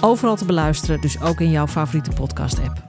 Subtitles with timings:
[0.00, 2.85] Overal te beluisteren, dus ook in jouw favoriete podcast-app.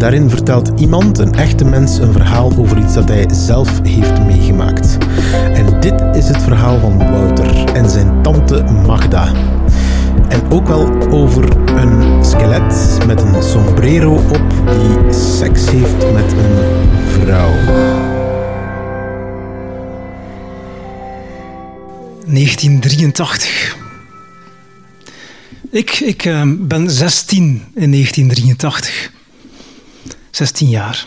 [0.00, 4.98] Daarin vertelt iemand, een echte mens, een verhaal over iets dat hij zelf heeft meegemaakt.
[5.52, 9.32] En dit is het verhaal van Wouter en zijn tante Magda.
[10.28, 16.88] En ook wel over een skelet met een sombrero op die seks heeft met een
[17.08, 17.52] vrouw.
[22.26, 23.76] 1983.
[25.70, 29.18] Ik, ik eh, ben 16 in 1983.
[30.30, 31.06] 16 jaar.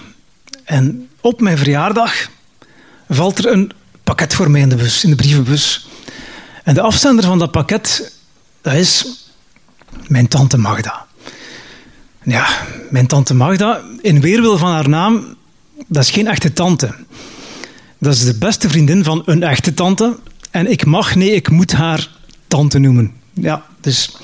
[0.64, 2.30] En op mijn verjaardag
[3.10, 3.72] valt er een
[4.04, 5.88] pakket voor mij in de bus, in de brievenbus.
[6.64, 8.14] En de afzender van dat pakket,
[8.62, 9.06] dat is
[10.08, 11.06] mijn tante Magda.
[12.24, 12.48] Ja,
[12.90, 15.36] mijn tante Magda, in weerwil van haar naam,
[15.88, 16.96] dat is geen echte tante.
[17.98, 20.18] Dat is de beste vriendin van een echte tante.
[20.52, 22.10] En ik mag, nee, ik moet haar
[22.48, 23.14] tante noemen.
[23.34, 24.16] Ja, dus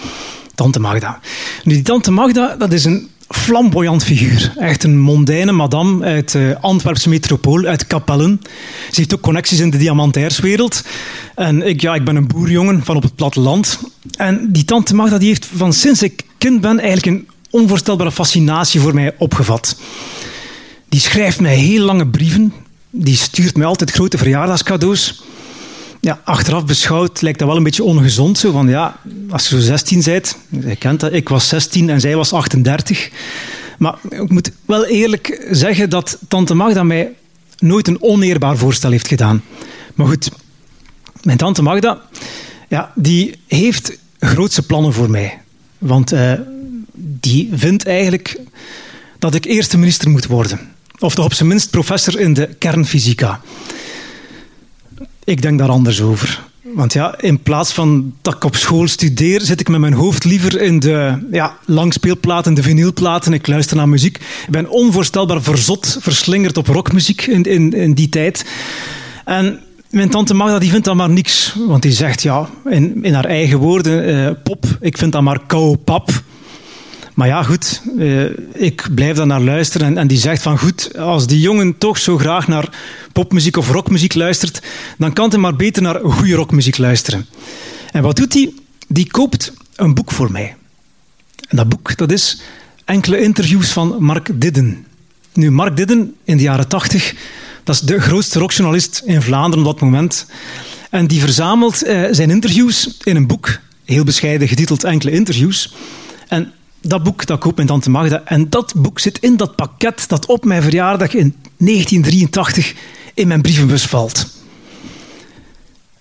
[0.55, 1.19] tante Magda.
[1.63, 4.53] Nu, die tante Magda, dat is een flamboyant figuur.
[4.57, 8.41] Echt een mondaine madame uit de Antwerpse metropool, uit Kapellen.
[8.91, 10.83] Ze heeft ook connecties in de diamantairswereld.
[11.35, 13.79] En ik, ja, ik ben een boerjongen van op het platteland.
[14.17, 18.79] En die tante Magda die heeft van sinds ik kind ben eigenlijk een onvoorstelbare fascinatie
[18.79, 19.75] voor mij opgevat.
[20.89, 22.53] Die schrijft mij heel lange brieven.
[22.89, 25.23] Die stuurt mij altijd grote verjaardagscadeaus
[25.99, 28.37] ja, achteraf beschouwd lijkt dat wel een beetje ongezond.
[28.37, 28.99] Zo van, ja,
[29.29, 33.09] als je zo 16 bent, je kent dat, ik was 16 en zij was 38.
[33.77, 37.13] Maar ik moet wel eerlijk zeggen dat tante Magda mij
[37.57, 39.43] nooit een oneerbaar voorstel heeft gedaan.
[39.95, 40.31] Maar goed,
[41.23, 42.01] mijn tante Magda,
[42.67, 45.41] ja, die heeft grootse plannen voor mij.
[45.77, 46.33] Want uh,
[46.95, 48.39] die vindt eigenlijk
[49.19, 50.59] dat ik eerste minister moet worden.
[50.99, 53.41] Of toch op zijn minst professor in de kernfysica.
[55.23, 56.47] Ik denk daar anders over.
[56.73, 60.23] Want ja, in plaats van dat ik op school studeer, zit ik met mijn hoofd
[60.23, 63.33] liever in de ja, langspeelplaten, de vinylplaten.
[63.33, 64.17] Ik luister naar muziek.
[64.17, 68.45] Ik ben onvoorstelbaar verzot, verslingerd op rockmuziek in, in, in die tijd.
[69.25, 69.59] En
[69.89, 71.55] mijn tante Magda die vindt dat maar niks.
[71.67, 75.45] Want die zegt, ja, in, in haar eigen woorden, eh, pop, ik vind dat maar
[75.47, 76.09] kou pap.
[77.19, 79.87] Maar ja, goed, uh, ik blijf daar naar luisteren.
[79.87, 82.69] En, en, die zegt van goed, als die jongen toch zo graag naar
[83.13, 84.61] popmuziek of rockmuziek luistert,
[84.97, 87.25] dan kan hij maar beter naar goede rockmuziek luisteren.
[87.91, 88.53] En wat doet hij?
[88.87, 90.55] Die koopt een boek voor mij.
[91.47, 92.41] En dat boek, dat is
[92.85, 94.85] enkele interviews van Mark Didden.
[95.33, 97.15] Nu, Mark Didden, in de jaren tachtig,
[97.63, 100.25] dat is de grootste rockjournalist in Vlaanderen op dat moment.
[100.89, 105.73] En die verzamelt uh, zijn interviews in een boek, heel bescheiden getiteld Enkele interviews.
[106.27, 108.21] En dat boek, dat koopt mijn tante Magda.
[108.25, 112.73] En dat boek zit in dat pakket dat op mijn verjaardag in 1983
[113.13, 114.27] in mijn brievenbus valt.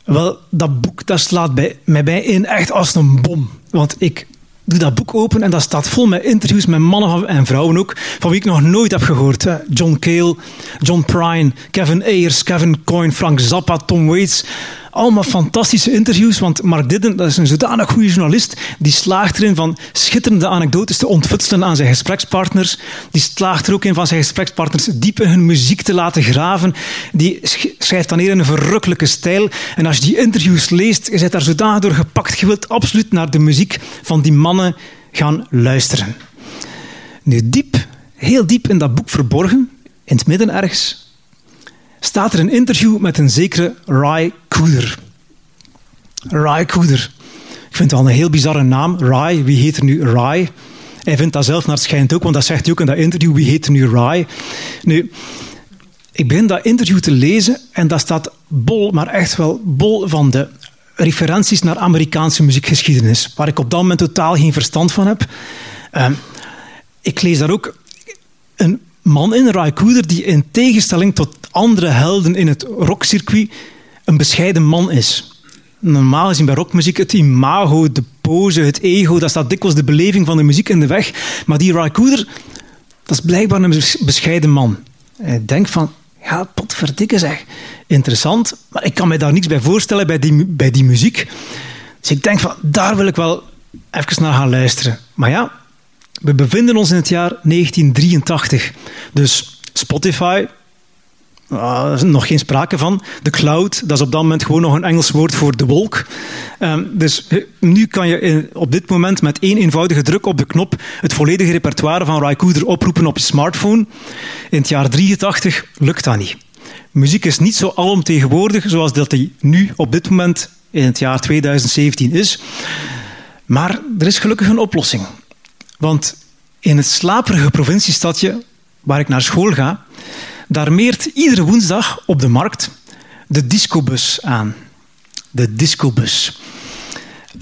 [0.05, 3.51] Wel, dat boek dat slaat bij, mij bij in echt als een bom.
[3.71, 4.27] Want ik
[4.65, 7.97] doe dat boek open en dat staat vol met interviews met mannen en vrouwen ook,
[8.19, 9.47] van wie ik nog nooit heb gehoord.
[9.71, 10.37] John Cale,
[10.79, 14.45] John Prine, Kevin Ayers, Kevin Coyne, Frank Zappa, Tom Waits.
[14.99, 18.57] Allemaal fantastische interviews, want Mark Didden dat is een zodanig goede journalist.
[18.79, 22.79] Die slaagt erin van schitterende anekdotes te ontfutselen aan zijn gesprekspartners.
[23.11, 26.75] Die slaagt er ook in van zijn gesprekspartners diep in hun muziek te laten graven.
[27.13, 27.41] Die
[27.79, 29.49] schrijft dan hier in een verrukkelijke stijl.
[29.77, 32.39] En als je die interviews leest, je bent daar zodanig door gepakt.
[32.39, 34.77] Je wilt absoluut naar de muziek van die mannen
[35.13, 36.17] gaan luisteren.
[37.23, 37.77] Nu, diep,
[38.15, 39.71] heel diep in dat boek verborgen,
[40.05, 41.13] in het midden ergens,
[42.01, 44.33] staat er een interview met een zekere Ry
[46.29, 47.11] Ry Cooder.
[47.69, 48.97] Ik vind het al een heel bizarre naam.
[48.99, 50.49] Ry, wie heet er nu Ry?
[51.03, 53.35] Hij vindt dat zelf naar schijnt ook, want dat zegt hij ook in dat interview,
[53.35, 54.27] wie heet nu Rai?
[54.83, 55.11] Nu,
[56.13, 60.31] ik begin dat interview te lezen en dat staat bol, maar echt wel bol van
[60.31, 60.49] de
[60.95, 65.27] referenties naar Amerikaanse muziekgeschiedenis, waar ik op dat moment totaal geen verstand van heb.
[65.91, 66.13] Ehm,
[67.01, 67.77] ik lees daar ook
[68.57, 73.51] een man in, Ray Cooder, die in tegenstelling tot andere helden in het rockcircuit
[74.09, 75.31] een bescheiden man is.
[75.79, 80.27] Normaal gezien bij rockmuziek het imago, de pose, het ego, dat staat dikwijls de beleving
[80.27, 81.13] van de muziek in de weg.
[81.47, 82.29] Maar die Ray Cooder,
[83.03, 84.79] dat is blijkbaar een bescheiden man.
[85.23, 87.45] Ik denk van, ja, potverdikke zeg.
[87.87, 91.27] Interessant, maar ik kan me daar niks bij voorstellen bij die, bij die muziek.
[92.01, 93.43] Dus ik denk van, daar wil ik wel
[93.91, 94.99] even naar gaan luisteren.
[95.15, 95.53] Maar ja,
[96.21, 98.73] we bevinden ons in het jaar 1983.
[99.13, 100.47] Dus Spotify,
[101.53, 103.03] uh, is nog geen sprake van.
[103.23, 106.07] De cloud, dat is op dat moment gewoon nog een Engels woord voor de wolk.
[106.61, 107.27] Um, dus
[107.59, 111.13] nu kan je in, op dit moment met één eenvoudige druk op de knop het
[111.13, 113.87] volledige repertoire van Raikouder oproepen op je smartphone.
[114.51, 116.37] In het jaar 83 lukt dat niet.
[116.91, 121.21] Muziek is niet zo alomtegenwoordig zoals dat die nu op dit moment in het jaar
[121.21, 122.41] 2017 is.
[123.47, 125.03] Maar er is gelukkig een oplossing.
[125.79, 126.17] Want
[126.61, 128.43] in het slaperige provinciestadje
[128.81, 129.85] waar ik naar school ga,
[130.49, 132.71] daar meert iedere woensdag op de markt
[133.27, 134.55] de discobus aan.
[135.31, 136.41] De discobus.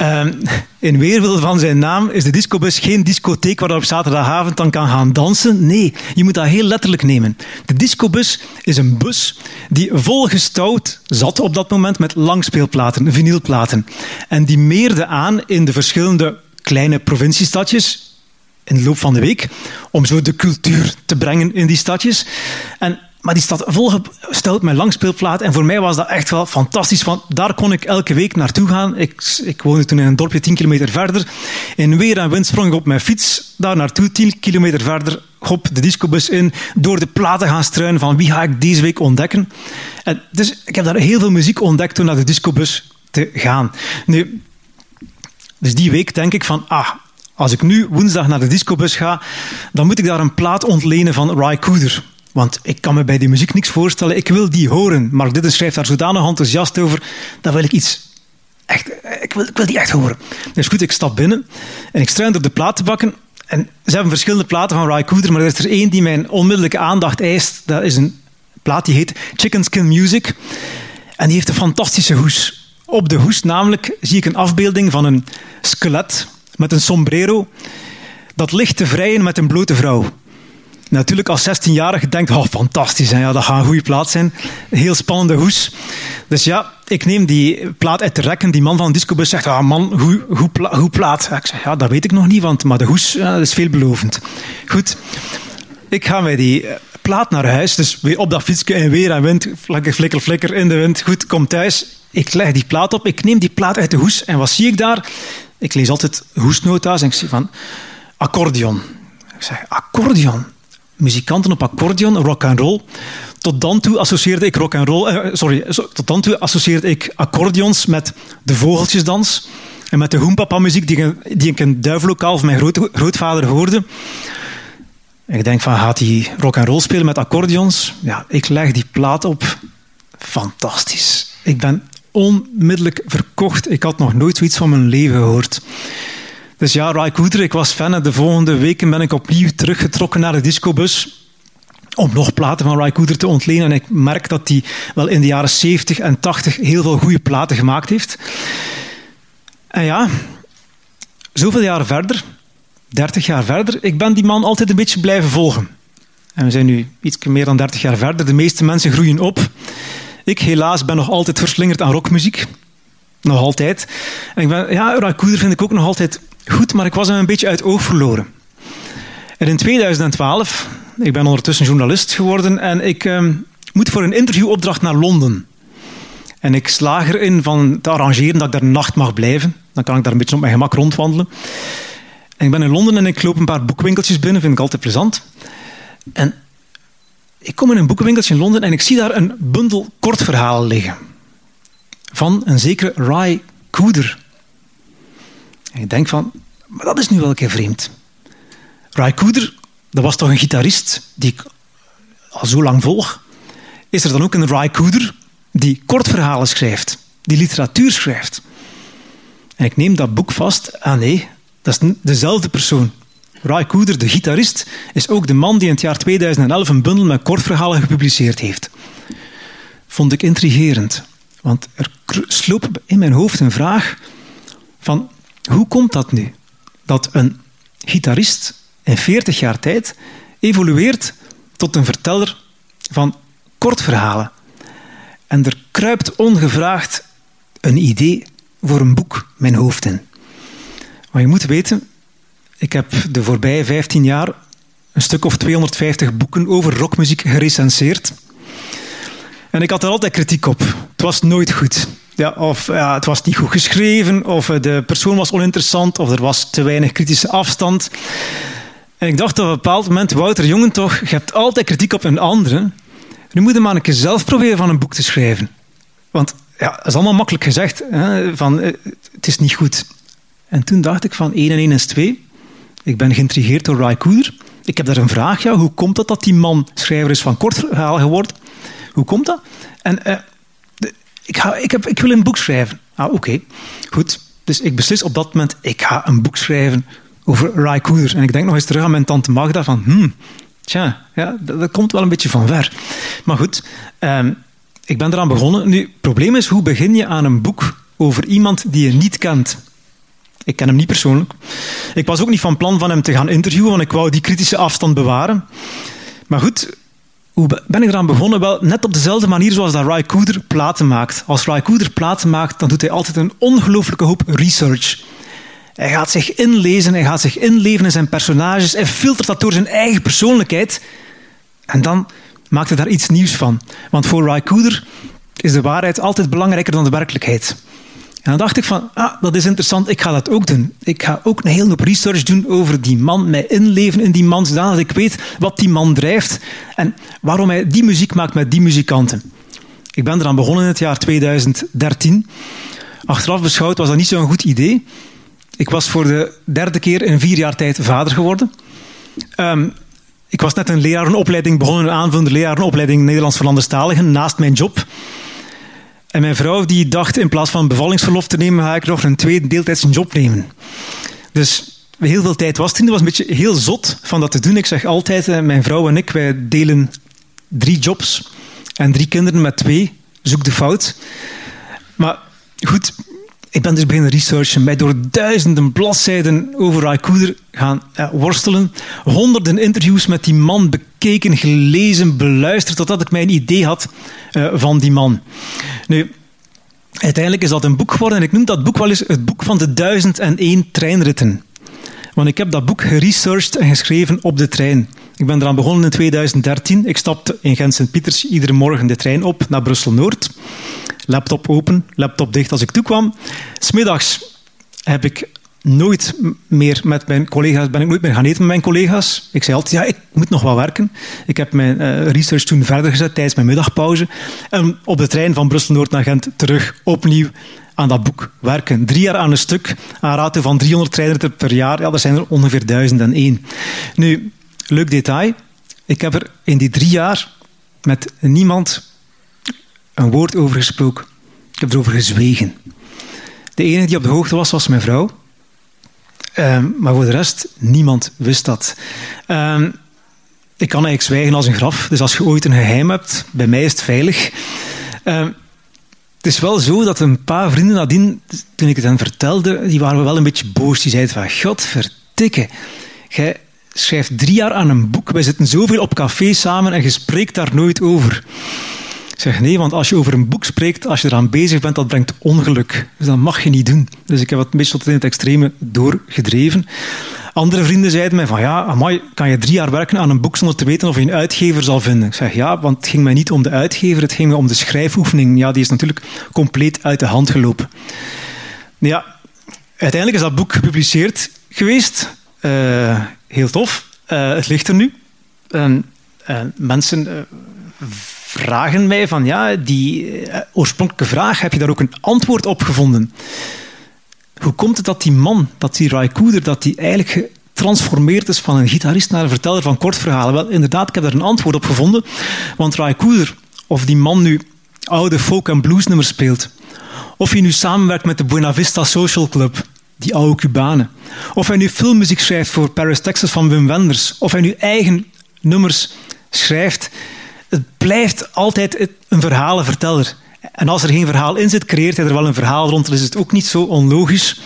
[0.01, 0.43] Um,
[0.79, 4.71] in weerwil van zijn naam is de discobus geen discotheek waar je op zaterdagavond dan
[4.71, 5.67] kan gaan dansen.
[5.67, 7.37] Nee, je moet dat heel letterlijk nemen.
[7.65, 9.39] De discobus is een bus
[9.69, 13.87] die volgestouwd zat op dat moment met langspeelplaten, vinylplaten.
[14.29, 18.16] En die meerde aan in de verschillende kleine provinciestadjes,
[18.67, 19.49] in de loop van de week,
[19.91, 22.27] om zo de cultuur te brengen in die stadjes.
[22.79, 25.41] En, maar die stad volgesteld met langspeelplaat.
[25.41, 28.69] En voor mij was dat echt wel fantastisch, want daar kon ik elke week naartoe
[28.69, 28.97] gaan.
[28.97, 31.27] Ik, ik woonde toen in een dorpje 10 kilometer verder.
[31.77, 35.23] In weer en wind sprong ik op mijn fiets daar naartoe, 10 kilometer verder.
[35.39, 39.01] Hop, de discobus in, door de platen gaan struinen van wie ga ik deze week
[39.01, 39.49] ontdekken.
[40.05, 43.73] En dus ik heb daar heel veel muziek ontdekt door naar de discobus te gaan.
[44.07, 44.43] Nu,
[45.59, 46.89] dus die week denk ik van, ah,
[47.37, 49.23] als ik nu woensdag naar de discobus ga,
[49.73, 52.05] dan moet ik daar een plaat ontlenen van Ry Cooder.
[52.33, 54.17] Want ik kan me bij die muziek niks voorstellen.
[54.17, 55.09] Ik wil die horen.
[55.13, 57.03] Mark Didden schrijft daar zodanig enthousiast over.
[57.41, 58.09] Dan wil ik iets
[58.67, 58.91] echt...
[59.21, 60.17] Ik wil, ik wil die echt horen.
[60.53, 61.47] Dus goed, ik stap binnen
[61.93, 63.15] en ik struin door de platenbakken.
[63.47, 66.31] En ze hebben verschillende platen van Ry Cooder, maar er is er één die mijn
[66.31, 67.63] onmiddellijke aandacht eist.
[67.65, 68.21] Dat is een
[68.63, 70.35] plaat die heet Chicken Skin Music.
[71.17, 72.71] En die heeft een fantastische hoes.
[72.85, 75.25] Op de hoes namelijk zie ik een afbeelding van een
[75.61, 77.49] skelet met een sombrero
[78.37, 80.05] dat ligt te vrijen met een blote vrouw.
[80.91, 83.21] Natuurlijk, als 16-jarige denkt, oh, fantastisch, hè?
[83.21, 84.33] Ja, dat gaat een goede plaat zijn.
[84.71, 85.73] Heel spannende hoes.
[86.29, 88.51] Dus ja, ik neem die plaat uit de rekken.
[88.51, 91.31] Die man van de discobus zegt, ah man, hoe, hoe, hoe plaat?
[91.33, 94.21] Ik zeg, ja, dat weet ik nog niet, want, maar de hoes ja, is veelbelovend.
[94.67, 94.97] Goed,
[95.89, 97.75] ik ga met die eh, plaat naar huis.
[97.75, 99.49] Dus weer op dat fietsje en weer en wind.
[99.61, 101.03] Flikker, flikker, flikker in de wind.
[101.03, 101.87] Goed, kom thuis.
[102.11, 103.07] Ik leg die plaat op.
[103.07, 104.25] Ik neem die plaat uit de hoes.
[104.25, 105.09] En wat zie ik daar?
[105.59, 107.51] Ik lees altijd hoesnota's en ik zie van
[108.17, 108.81] accordeon.
[109.37, 110.45] Ik zeg, accordeon?
[110.97, 112.81] Muzikanten op accordeon, rock and roll.
[113.39, 117.13] Tot dan toe associeerde ik rock and roll, eh, sorry, tot dan toe associeerde ik
[117.15, 118.13] accordeons met
[118.43, 119.49] de vogeltjesdans
[119.91, 123.85] en met de hoempapa-muziek die, die ik in duivelokaal van mijn groot, grootvader hoorde.
[125.27, 127.95] ik denk van, gaat hij rock and roll spelen met accordeons?
[128.01, 129.59] Ja, ik leg die plaat op.
[130.19, 131.35] Fantastisch.
[131.43, 131.83] Ik ben
[132.17, 133.71] onmiddellijk verkocht.
[133.71, 135.61] Ik had nog nooit zoiets van mijn leven gehoord.
[136.57, 138.03] Dus ja, Ray Cooder, ik was fan.
[138.03, 141.27] De volgende weken ben ik opnieuw teruggetrokken naar de discobus
[141.95, 143.65] om nog platen van Ray Cooder te ontlenen.
[143.65, 147.19] En ik merk dat hij wel in de jaren 70 en 80 heel veel goede
[147.19, 148.19] platen gemaakt heeft.
[149.67, 150.09] En ja,
[151.33, 152.25] zoveel jaar verder,
[152.89, 155.69] 30 jaar verder, ik ben die man altijd een beetje blijven volgen.
[156.35, 158.27] En we zijn nu iets meer dan 30 jaar verder.
[158.27, 159.39] De meeste mensen groeien op.
[160.27, 162.47] Ik helaas ben nog altijd verslingerd aan rockmuziek.
[163.21, 163.87] Nog altijd.
[164.35, 167.17] En ik ben, ja, Rakuder vind ik ook nog altijd goed, maar ik was hem
[167.17, 168.27] een beetje uit oog verloren.
[169.39, 170.69] En in 2012,
[170.99, 173.33] ik ben ondertussen journalist geworden en ik ehm,
[173.73, 175.47] moet voor een interviewopdracht naar Londen.
[176.41, 179.57] En ik slaag erin van te arrangeren dat ik daar een nacht mag blijven.
[179.73, 181.29] Dan kan ik daar een beetje op mijn gemak rondwandelen.
[182.37, 184.83] En ik ben in Londen en ik loop een paar boekwinkeltjes binnen, vind ik altijd
[184.83, 185.23] plezant.
[186.13, 186.35] En
[187.39, 190.97] ik kom in een boekenwinkeltje in Londen en ik zie daar een bundel kortverhalen liggen.
[192.13, 194.19] Van een zekere Ry Cooder.
[195.73, 196.33] En ik denk van,
[196.67, 197.91] maar dat is nu wel een keer vreemd.
[198.91, 199.55] Ry Cooder,
[199.91, 201.45] dat was toch een gitarist die ik
[202.31, 203.25] al zo lang volg.
[203.91, 205.15] Is er dan ook een Ry Cooder
[205.51, 208.43] die kortverhalen schrijft, die literatuur schrijft?
[209.57, 210.81] En ik neem dat boek vast.
[210.81, 211.29] Ah nee,
[211.63, 212.91] dat is dezelfde persoon.
[213.47, 217.05] Ray Cooder, de gitarist, is ook de man die in het jaar 2011 een bundel
[217.05, 218.71] met kortverhalen gepubliceerd heeft.
[219.87, 221.03] Vond ik intrigerend,
[221.41, 221.91] want er
[222.27, 223.99] sloop in mijn hoofd een vraag
[224.81, 225.11] van
[225.51, 226.35] hoe komt dat nu?
[226.85, 227.41] Dat een
[227.85, 229.97] gitarist in 40 jaar tijd
[230.41, 231.15] evolueert
[231.57, 232.37] tot een verteller
[232.91, 233.17] van
[233.59, 234.33] kortverhalen.
[235.27, 237.05] En er kruipt ongevraagd
[237.61, 238.25] een idee
[238.63, 240.01] voor een boek mijn hoofd in.
[241.11, 241.89] Maar je moet weten,
[242.59, 244.29] ik heb de voorbije 15 jaar
[244.93, 248.13] een stuk of 250 boeken over rockmuziek gerecenseerd.
[249.51, 250.59] En ik had er altijd kritiek op.
[250.61, 251.89] Het was nooit goed.
[252.15, 256.21] Ja, of ja, het was niet goed geschreven, of de persoon was oninteressant, of er
[256.21, 257.91] was te weinig kritische afstand.
[258.99, 262.05] En ik dacht op een bepaald moment, Wouter Jongen toch, je hebt altijd kritiek op
[262.05, 262.71] een andere.
[263.33, 265.51] Nu moet je maar een keer zelf proberen van een boek te schrijven.
[266.11, 267.83] Want ja, dat is allemaal makkelijk gezegd.
[267.91, 268.73] Hè, van, eh,
[269.13, 269.87] het is niet goed.
[270.49, 272.26] En toen dacht ik van 1 en 1 is 2.
[272.87, 274.35] Ik ben geïntrigeerd door Ray Cooder.
[274.65, 275.43] Ik heb daar een vraag.
[275.43, 278.37] Ja, hoe komt het dat die man schrijver is van kortverhaal geworden?
[278.93, 279.41] Hoe komt dat?
[279.83, 280.17] En uh,
[281.25, 282.81] ik, ga, ik, heb, ik wil een boek schrijven.
[282.95, 283.41] Ah, oké.
[283.91, 284.21] Goed.
[284.45, 286.87] Dus ik beslis op dat moment, ik ga een boek schrijven
[287.25, 288.17] over Ray Cooder.
[288.17, 290.15] En ik denk nog eens terug aan mijn tante Magda van, hmm,
[290.61, 292.73] tja, ja, dat, komt wel een beetje van ver.
[293.25, 293.63] Maar goed,
[293.99, 294.37] um,
[294.85, 295.69] ik ben eraan begonnen.
[295.69, 299.19] Nu, het probleem is, hoe begin je aan een boek over iemand die je niet
[299.19, 299.65] kent?
[300.47, 301.33] Ik ken hem niet persoonlijk.
[301.95, 304.21] Ik was ook niet van plan van hem te gaan interviewen, want ik wou die
[304.21, 305.45] kritische afstand bewaren.
[306.27, 306.77] Maar goed,
[307.33, 308.41] hoe ben ik eraan begonnen?
[308.41, 311.25] Wel, net op dezelfde manier zoals dat Ry Cooder platen maakt.
[311.27, 315.01] Als Ry Cooder platen maakt, dan doet hij altijd een ongelooflijke hoop research.
[315.75, 319.53] Hij gaat zich inlezen, hij gaat zich inleven in zijn personages, hij filtert dat door
[319.53, 320.83] zijn eigen persoonlijkheid.
[321.65, 322.09] En dan
[322.49, 323.61] maakt hij daar iets nieuws van.
[323.91, 324.85] Want voor Ry Cooder
[325.37, 327.57] is de waarheid altijd belangrijker dan de werkelijkheid.
[328.27, 330.73] En dan dacht ik van, ah, dat is interessant, ik ga dat ook doen.
[330.83, 334.25] Ik ga ook een hele hoop research doen over die man, mij inleven in die
[334.25, 336.41] man, zodat ik weet wat die man drijft
[336.75, 339.23] en waarom hij die muziek maakt met die muzikanten.
[339.91, 342.27] Ik ben eraan begonnen in het jaar 2013.
[343.05, 344.85] Achteraf beschouwd was dat niet zo'n goed idee.
[345.57, 348.53] Ik was voor de derde keer in vier jaar tijd vader geworden.
[349.37, 349.73] Um,
[350.29, 354.87] ik was net een lerarenopleiding begonnen, een aanvullende lerarenopleiding Nederlands voor Anderstaligen, naast mijn job.
[356.17, 359.17] En mijn vrouw die dacht, in plaats van bevallingsverlof te nemen, ga ik nog een
[359.17, 360.47] tweede deeltijdse job nemen.
[361.33, 364.41] Dus heel veel tijd was het Dat was een beetje heel zot van dat te
[364.41, 364.57] doen.
[364.57, 366.91] Ik zeg altijd, eh, mijn vrouw en ik, wij delen
[367.49, 368.31] drie jobs
[368.75, 369.93] en drie kinderen met twee.
[370.23, 370.97] Zoek de fout.
[371.97, 372.19] Maar
[372.61, 372.93] goed,
[373.51, 377.83] ik ben dus beginnen researchen, mij door duizenden bladzijden over Ray Cooder gaan
[378.13, 378.73] worstelen.
[379.05, 383.89] Honderden interviews met die man bekeken, gelezen, beluisterd, totdat ik mijn idee had
[384.33, 385.21] uh, van die man.
[385.87, 386.13] Nu,
[386.93, 389.43] uiteindelijk is dat een boek geworden en ik noem dat boek wel eens het boek
[389.43, 391.43] van de duizend en één treinritten.
[392.15, 394.89] Want ik heb dat boek geresearched en geschreven op de trein.
[395.17, 396.87] Ik ben eraan begonnen in 2013.
[396.87, 400.31] Ik stapte in Gent-Sint-Pieters iedere morgen de trein op naar Brussel-Noord
[401.07, 403.15] laptop open, laptop dicht als ik toekwam.
[403.59, 404.35] Smiddags
[404.83, 405.29] heb ik
[405.67, 406.15] nooit
[406.47, 409.29] meer met mijn collega's, ben ik nooit meer gaan eten met mijn collega's.
[409.33, 410.93] Ik zei altijd, ja, ik moet nog wat werken.
[411.27, 414.09] Ik heb mijn uh, research toen verder gezet tijdens mijn middagpauze.
[414.51, 417.29] En op de trein van Brussel-Noord naar Gent terug opnieuw
[417.75, 418.85] aan dat boek werken.
[418.85, 421.81] Drie jaar aan een stuk, aan ratio van 300 treinen per jaar.
[421.81, 423.45] Ja, dat zijn er ongeveer 1001.
[423.95, 424.33] Nu,
[424.67, 425.33] leuk detail.
[425.85, 427.31] Ik heb er in die drie jaar
[427.83, 428.93] met niemand
[429.95, 431.05] een woord over gesproken.
[431.53, 432.55] Ik heb erover gezwegen.
[433.55, 435.11] De enige die op de hoogte was, was mijn vrouw.
[436.39, 438.77] Um, maar voor de rest, niemand wist dat.
[439.29, 439.65] Um,
[440.57, 441.89] ik kan eigenlijk zwijgen als een graf.
[441.89, 444.31] Dus als je ooit een geheim hebt, bij mij is het veilig.
[445.05, 445.35] Um,
[446.17, 448.23] het is wel zo dat een paar vrienden nadien,
[448.55, 450.81] toen ik het hen vertelde, die waren wel een beetje boos.
[450.81, 452.49] Die zeiden van, godverdikke,
[453.09, 453.37] jij
[453.73, 455.11] schrijft drie jaar aan een boek.
[455.11, 458.25] Wij zitten zoveel op café samen en je spreekt daar nooit over.
[459.17, 461.75] Ik zeg nee, want als je over een boek spreekt, als je eraan bezig bent,
[461.75, 462.89] dat brengt ongeluk.
[462.97, 463.89] Dus dat mag je niet doen.
[464.05, 466.67] Dus ik heb het beetje tot in het extreme doorgedreven.
[467.33, 470.37] Andere vrienden zeiden mij van ja, amai, kan je drie jaar werken aan een boek
[470.37, 472.09] zonder te weten of je een uitgever zal vinden?
[472.09, 474.47] Ik zeg ja, want het ging mij niet om de uitgever, het ging mij om
[474.47, 475.39] de schrijfoefening.
[475.39, 477.71] Ja, die is natuurlijk compleet uit de hand gelopen.
[478.79, 479.05] Ja,
[479.77, 482.17] uiteindelijk is dat boek gepubliceerd geweest.
[482.41, 483.87] Uh, heel tof.
[484.09, 484.93] Uh, het ligt er nu.
[485.51, 485.77] Uh,
[486.57, 487.27] mensen
[488.27, 492.63] vragen mij van ja, die eh, oorspronkelijke vraag, heb je daar ook een antwoord op
[492.63, 493.13] gevonden?
[494.41, 498.39] Hoe komt het dat die man, dat die Ray Cooder, dat die eigenlijk getransformeerd is
[498.39, 500.35] van een gitarist naar een verteller van kortverhalen?
[500.35, 502.05] Wel, inderdaad, ik heb daar een antwoord op gevonden.
[502.57, 503.35] Want Ray Cooder,
[503.67, 504.41] of die man nu
[504.85, 506.51] oude folk- en bluesnummers speelt,
[507.17, 509.67] of hij nu samenwerkt met de Buena Vista Social Club,
[509.97, 510.91] die oude Cubanen.
[511.35, 514.17] Of hij nu filmmuziek schrijft voor Paris, Texas van Wim Wenders.
[514.19, 515.07] Of hij nu eigen
[515.41, 515.91] nummers
[516.31, 516.91] schrijft.
[517.57, 520.17] Het blijft altijd een verhalenverteller.
[520.53, 522.87] En als er geen verhaal in zit, creëert hij er wel een verhaal rond.
[522.87, 524.41] Dan is het ook niet zo onlogisch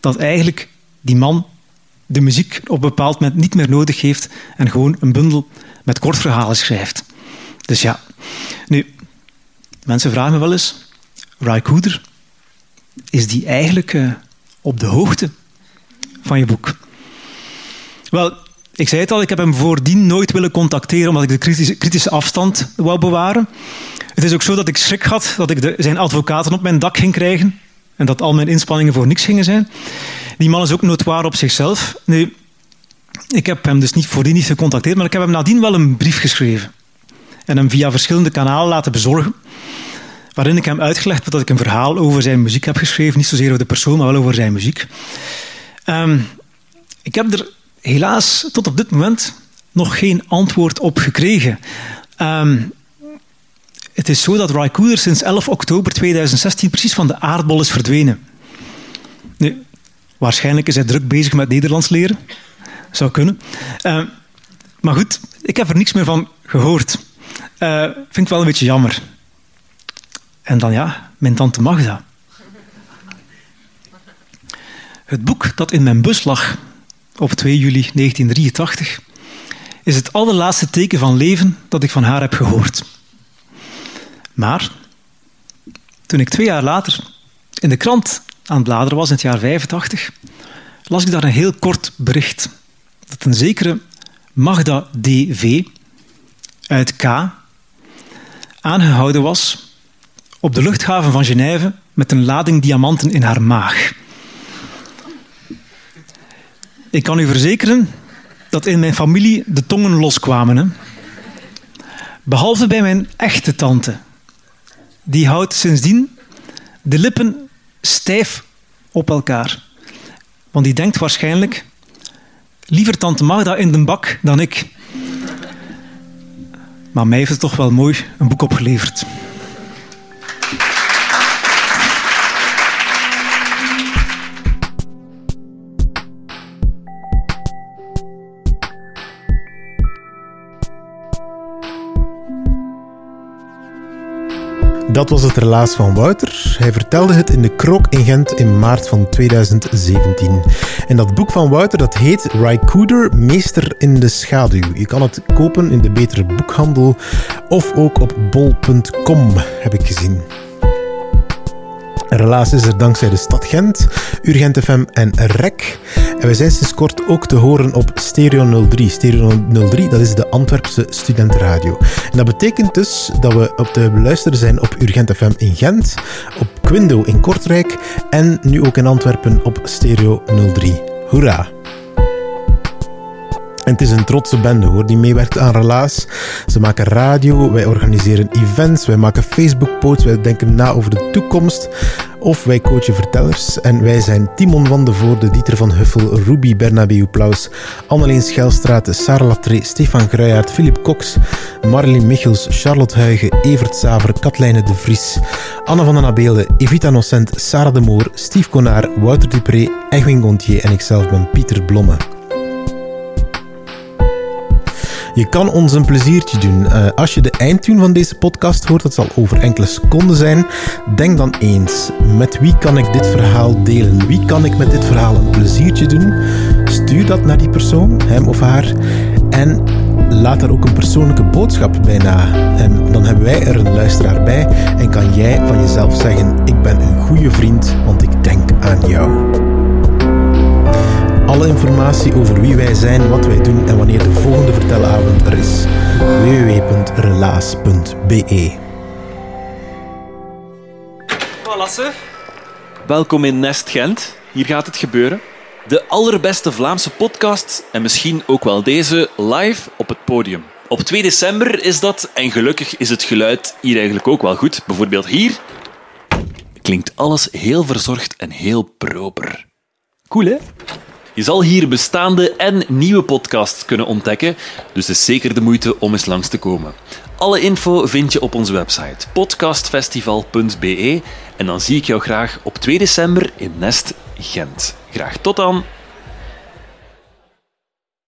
[0.00, 0.68] dat eigenlijk
[1.00, 1.46] die man
[2.06, 5.48] de muziek op een bepaald moment niet meer nodig heeft en gewoon een bundel
[5.84, 7.04] met kortverhalen schrijft.
[7.60, 8.00] Dus ja,
[8.66, 8.94] nu,
[9.84, 10.74] mensen vragen me wel eens,
[11.38, 12.00] Ray Cooder,
[13.10, 14.12] is die eigenlijk uh,
[14.60, 15.30] op de hoogte
[16.22, 16.76] van je boek?
[18.10, 18.36] Wel,
[18.78, 21.74] ik zei het al, ik heb hem voordien nooit willen contacteren omdat ik de kritische,
[21.74, 23.48] kritische afstand wou bewaren.
[24.14, 26.96] Het is ook zo dat ik schrik had dat ik zijn advocaten op mijn dak
[26.96, 27.58] ging krijgen
[27.96, 29.68] en dat al mijn inspanningen voor niks gingen zijn.
[30.36, 31.96] Die man is ook noodwaar op zichzelf.
[32.04, 32.34] Nu,
[33.28, 35.96] ik heb hem dus niet voordien niet gecontacteerd, maar ik heb hem nadien wel een
[35.96, 36.72] brief geschreven.
[37.44, 39.34] En hem via verschillende kanalen laten bezorgen.
[40.32, 43.18] Waarin ik hem uitgelegd heb dat ik een verhaal over zijn muziek heb geschreven.
[43.18, 44.86] Niet zozeer over de persoon, maar wel over zijn muziek.
[45.86, 46.26] Um,
[47.02, 47.56] ik heb er
[47.88, 49.34] helaas tot op dit moment
[49.72, 51.58] nog geen antwoord op gekregen.
[52.18, 52.72] Um,
[53.94, 57.70] het is zo dat Ray Cooder sinds 11 oktober 2016 precies van de aardbol is
[57.70, 58.26] verdwenen.
[59.36, 59.62] Nu,
[60.18, 62.18] waarschijnlijk is hij druk bezig met Nederlands leren.
[62.90, 63.40] Zou kunnen.
[63.82, 64.04] Uh,
[64.80, 66.98] maar goed, ik heb er niks meer van gehoord.
[67.58, 69.02] Uh, vind ik wel een beetje jammer.
[70.42, 72.04] En dan ja, mijn tante Magda.
[75.04, 76.58] Het boek dat in mijn bus lag
[77.18, 79.00] op 2 juli 1983
[79.82, 82.84] is het allerlaatste teken van leven dat ik van haar heb gehoord.
[84.34, 84.70] Maar
[86.06, 87.00] toen ik twee jaar later
[87.54, 90.12] in de krant aan het bladeren was, in het jaar 85,
[90.84, 92.48] las ik daar een heel kort bericht.
[93.06, 93.78] Dat een zekere
[94.32, 95.62] Magda D.V.
[96.66, 97.04] uit K.
[98.60, 99.72] aangehouden was
[100.40, 103.92] op de luchthaven van Genève met een lading diamanten in haar maag.
[106.90, 107.88] Ik kan u verzekeren
[108.50, 110.76] dat in mijn familie de tongen loskwamen.
[112.22, 113.96] Behalve bij mijn echte tante.
[115.02, 116.18] Die houdt sindsdien
[116.82, 117.48] de lippen
[117.80, 118.44] stijf
[118.92, 119.62] op elkaar.
[120.50, 121.64] Want die denkt waarschijnlijk:
[122.66, 124.66] liever tante Magda in de bak dan ik.
[126.92, 129.04] Maar mij heeft het toch wel mooi een boek opgeleverd.
[144.92, 146.56] Dat was het relaas van Wouter.
[146.58, 150.42] Hij vertelde het in de Krok in Gent in maart van 2017.
[150.88, 154.74] En dat boek van Wouter dat heet Raikouder, Meester in de Schaduw.
[154.74, 156.96] Je kan het kopen in de betere boekhandel
[157.48, 160.20] of ook op bol.com, heb ik gezien.
[162.08, 163.86] Relaas is er dankzij de stad Gent,
[164.22, 165.78] Urgent FM en REC.
[166.20, 168.88] En we zijn sinds kort ook te horen op Stereo 03.
[168.88, 169.32] Stereo
[169.68, 171.78] 03, dat is de Antwerpse studentenradio.
[172.10, 175.94] Dat betekent dus dat we op te beluisteren zijn op Urgent FM in Gent,
[176.40, 177.78] op Quindo in Kortrijk
[178.10, 180.22] en nu ook in Antwerpen op Stereo
[180.54, 180.82] 03.
[181.08, 181.48] Hoera!
[183.68, 186.06] En het is een trotse bende hoor, die meewerkt aan Relaas.
[186.46, 191.68] Ze maken radio, wij organiseren events, wij maken Facebook-posts, wij denken na over de toekomst.
[192.20, 193.60] Of wij coachen vertellers.
[193.60, 197.50] En wij zijn Timon van de Voorde, Dieter van Huffel, Ruby Bernabeu Plaus,
[197.86, 201.16] Anneleen Schelstraat, Sarah Latré, Stefan Gruijaert, Philip Cox,
[201.66, 205.18] Marlene Michels, Charlotte Huigen, Evert Saver, Katlijne de Vries,
[205.64, 210.64] Anne van den Abeelde, Evita Nocent, Sarah de Moor, Steve Konaar, Wouter Dupré, Egwin Gontier
[210.64, 212.17] en ikzelf ben Pieter Blomme.
[215.18, 216.60] Je kan ons een pleziertje doen.
[216.60, 220.46] Uh, als je de eindtune van deze podcast hoort, dat zal over enkele seconden zijn.
[220.96, 224.06] Denk dan eens, met wie kan ik dit verhaal delen?
[224.06, 226.12] Wie kan ik met dit verhaal een pleziertje doen?
[226.64, 228.72] Stuur dat naar die persoon, hem of haar.
[229.30, 229.62] En
[230.10, 232.34] laat daar ook een persoonlijke boodschap bij na.
[232.56, 236.62] En dan hebben wij er een luisteraar bij en kan jij van jezelf zeggen: Ik
[236.62, 239.10] ben een goede vriend, want ik denk aan jou.
[241.28, 245.38] Alle informatie over wie wij zijn, wat wij doen en wanneer de volgende vertelavond er
[245.38, 245.64] is.
[246.22, 248.56] www.relaas.be
[251.42, 251.66] Voilà,
[252.86, 254.16] Welkom in Nest Gent.
[254.32, 255.20] Hier gaat het gebeuren.
[255.66, 260.44] De allerbeste Vlaamse podcast en misschien ook wel deze live op het podium.
[260.68, 264.62] Op 2 december is dat en gelukkig is het geluid hier eigenlijk ook wel goed.
[264.66, 265.38] Bijvoorbeeld hier
[266.62, 269.46] klinkt alles heel verzorgd en heel proper.
[270.08, 270.36] Cool, hè?
[271.18, 274.36] Je zal hier bestaande en nieuwe podcasts kunnen ontdekken,
[274.72, 276.72] dus het is zeker de moeite om eens langs te komen.
[277.16, 281.02] Alle info vind je op onze website podcastfestival.be
[281.36, 284.74] en dan zie ik jou graag op 2 december in Nest Gent.
[284.90, 285.64] Graag tot dan.